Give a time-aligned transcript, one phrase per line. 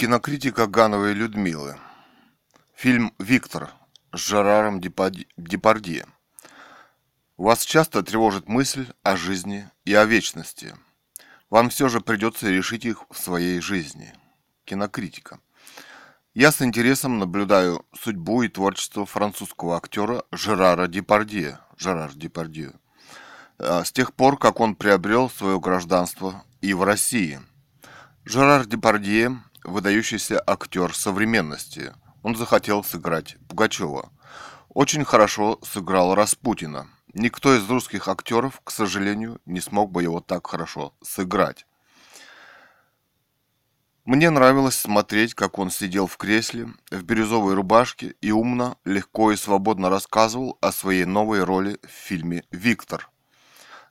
[0.00, 1.76] Кинокритика Гановой Людмилы.
[2.76, 3.72] Фильм «Виктор»
[4.12, 6.06] с Жераром Депардье.
[7.36, 10.76] Вас часто тревожит мысль о жизни и о вечности.
[11.50, 14.14] Вам все же придется решить их в своей жизни.
[14.66, 15.40] Кинокритика.
[16.32, 22.74] Я с интересом наблюдаю судьбу и творчество французского актера Жерара Депардье, Жерар Депардье,
[23.58, 27.40] э, с тех пор, как он приобрел свое гражданство и в России.
[28.24, 31.94] Жерар Депардье– выдающийся актер современности.
[32.22, 34.10] Он захотел сыграть Пугачева.
[34.68, 36.88] Очень хорошо сыграл Распутина.
[37.14, 41.66] Никто из русских актеров, к сожалению, не смог бы его так хорошо сыграть.
[44.04, 49.36] Мне нравилось смотреть, как он сидел в кресле, в бирюзовой рубашке и умно, легко и
[49.36, 53.10] свободно рассказывал о своей новой роли в фильме «Виктор».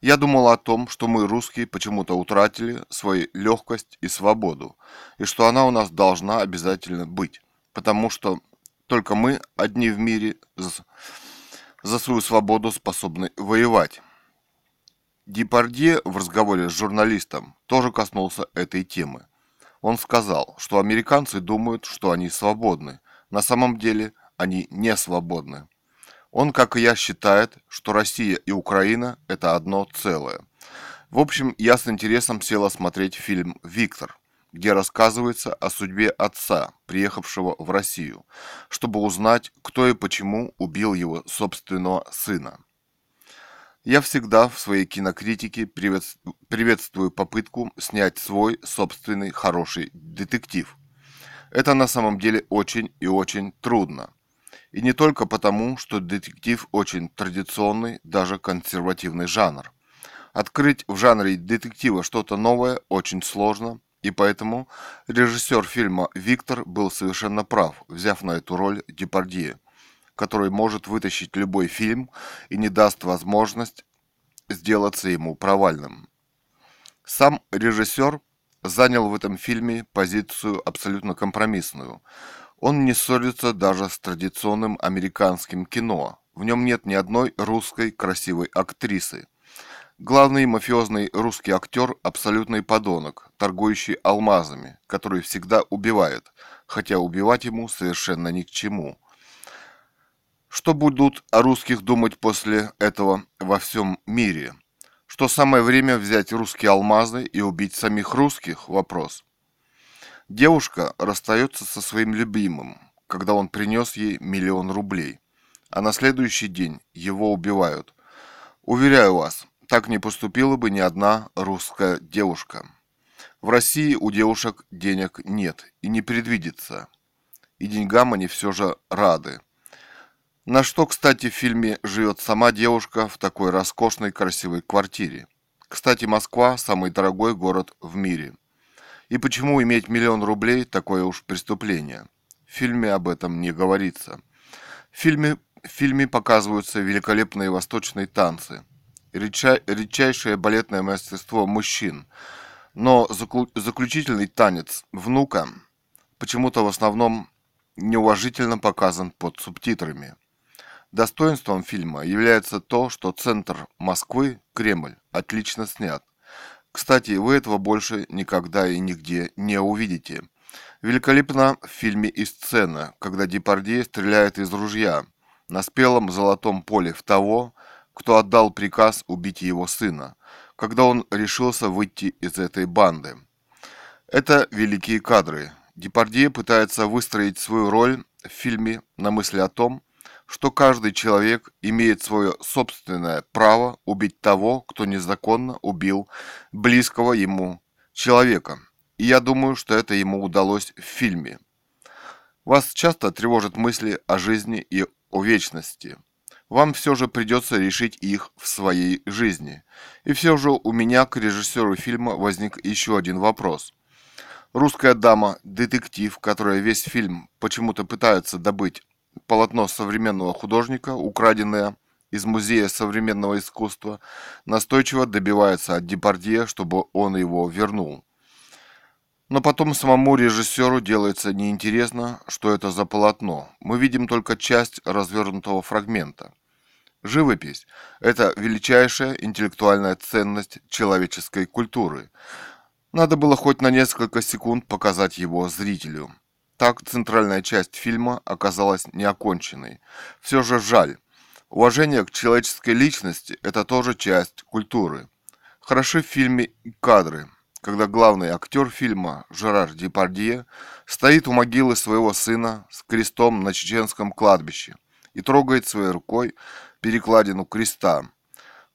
[0.02, 4.78] Я думал о том, что мы, русские, почему-то утратили свою легкость и свободу,
[5.18, 7.42] и что она у нас должна обязательно быть,
[7.74, 8.40] потому что
[8.88, 14.02] только мы одни в мире за свою свободу способны воевать.
[15.26, 19.26] Депардье в разговоре с журналистом тоже коснулся этой темы–
[19.82, 23.00] он сказал, что американцы думают, что они свободны.
[23.30, 25.68] На самом деле они не свободны.
[26.32, 30.42] Он, как и я, считает, что Россия и Украина– это одно целое.
[31.10, 34.20] В общем, я с интересом села смотреть фильм «Виктор»,
[34.52, 38.26] где рассказывается о судьбе отца, приехавшего в Россию,
[38.70, 42.60] чтобы узнать, кто и почему убил его собственного сына.
[43.84, 50.76] Я всегда в своей кинокритике приветствую попытку снять свой собственный хороший детектив.
[51.52, 54.14] Это на самом деле очень и очень трудно.
[54.78, 59.74] И не только потому, что детектив очень традиционный, даже консервативный жанр.
[60.34, 64.68] Открыть в жанре детектива что-то новое очень сложно, и поэтому
[65.08, 69.60] режиссер фильма «Виктор» был совершенно прав, взяв на эту роль Депардье–
[70.16, 72.12] который может вытащить любой фильм
[72.50, 73.84] и не даст возможность
[74.48, 76.08] сделаться ему провальным.
[77.04, 78.20] Сам режиссер
[78.64, 82.02] занял в этом фильме позицию абсолютно компромиссную.
[82.60, 86.20] Он не ссорится даже с традиционным американским кино.
[86.34, 89.28] В нем нет ни одной русской красивой актрисы.
[89.98, 96.32] Главный мафиозный русский актер– абсолютный подонок, торгующий алмазами, который всегда убивает,
[96.68, 99.00] хотя убивать ему совершенно ни к чему–
[100.50, 104.56] что будут о русских думать после этого во всем мире?
[105.06, 108.68] Что самое время взять русские алмазы и убить самих русских?
[108.68, 109.24] Вопрос.
[110.30, 112.78] Девушка расстается со своим любимым,
[113.08, 115.22] когда он принес ей миллион рублей,
[115.70, 117.94] а на следующий день его убивают.
[118.64, 122.68] Уверяю вас, так не поступила бы ни одна русская девушка.
[123.42, 126.90] В России у девушек денег нет и не предвидится.
[127.58, 129.40] И деньгам они все же рады.
[130.44, 135.28] На что, кстати, в фильме живет сама девушка в такой роскошной красивой квартире.
[135.70, 138.34] Кстати, Москва– самый дорогой город в мире.
[139.10, 142.08] И почему иметь миллион рублей– такое уж преступление?
[142.46, 144.20] В фильме об этом не говорится.
[144.92, 148.64] В фильме, в фильме показываются великолепные восточные танцы,
[149.14, 152.08] редча, редчайшее балетное мастерство мужчин,
[152.74, 155.48] но заключительный танец внука
[156.18, 157.30] почему-то в основном
[157.76, 160.16] неуважительно показан под субтитрами–
[160.94, 166.04] Достоинством фильма является то, что центр Москвы, Кремль, отлично снят.
[166.78, 170.22] Кстати, вы этого больше никогда и нигде не увидите.
[170.84, 175.04] Великолепна в фильме и сцена, когда Депардье стреляет из ружья
[175.50, 177.56] на спелом золотом поле в того,
[177.96, 180.18] кто отдал приказ убить его сына,
[180.56, 183.18] когда он решился выйти из этой банды.
[184.08, 185.54] Это великие кадры.
[185.76, 189.82] Депардье пытается выстроить свою роль в фильме на мысли о том,
[190.28, 196.10] что каждый человек имеет свое собственное право убить того, кто незаконно убил
[196.52, 197.62] близкого ему
[197.94, 198.60] человека.
[198.98, 201.40] И я думаю, что это ему удалось в фильме.
[202.44, 205.98] Вас часто тревожат мысли о жизни и о вечности.
[206.50, 209.64] Вам все же придется решить их в своей жизни.
[210.04, 213.74] И все же у меня к режиссеру фильма возник еще один вопрос.
[214.54, 218.82] Русская дама, детектив, которая весь фильм почему-то пытается добыть
[219.26, 221.76] полотно современного художника, украденное
[222.12, 224.00] из Музея современного искусства,
[224.46, 228.04] настойчиво добивается от Депардье, чтобы он его вернул.
[229.30, 233.50] Но потом самому режиссеру делается неинтересно, что это за полотно.
[233.60, 236.34] Мы видим только часть развернутого фрагмента.
[237.04, 237.68] Живопись–
[238.00, 242.10] это величайшая интеллектуальная ценность человеческой культуры.
[242.94, 246.10] Надо было хоть на несколько секунд показать его зрителю.
[246.58, 249.80] Так центральная часть фильма оказалась неоконченной.
[250.20, 250.98] Все же жаль.
[251.50, 255.08] Уважение к человеческой личности– это тоже часть культуры.
[255.60, 256.50] Хороши в фильме
[256.80, 257.30] кадры,
[257.62, 260.48] когда главный актер фильма Жерар Депардье
[260.88, 264.76] стоит у могилы своего сына с крестом на чеченском кладбище
[265.14, 266.34] и трогает своей рукой
[266.80, 268.10] перекладину креста,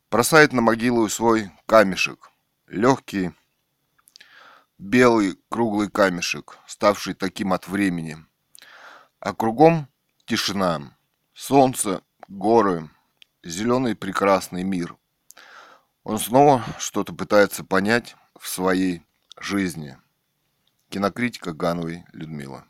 [0.08, 2.30] бросает на могилу свой камешек,
[2.68, 3.32] легкий,
[4.82, 8.18] белый круглый камешек, ставший таким от времени.
[9.20, 9.88] А кругом
[10.26, 10.96] тишина,
[11.32, 12.90] солнце, горы,
[13.44, 14.96] зеленый прекрасный мир.
[16.02, 19.02] Он снова что-то пытается понять в своей
[19.38, 19.96] жизни.
[20.88, 22.66] Кинокритика Гановой Людмила.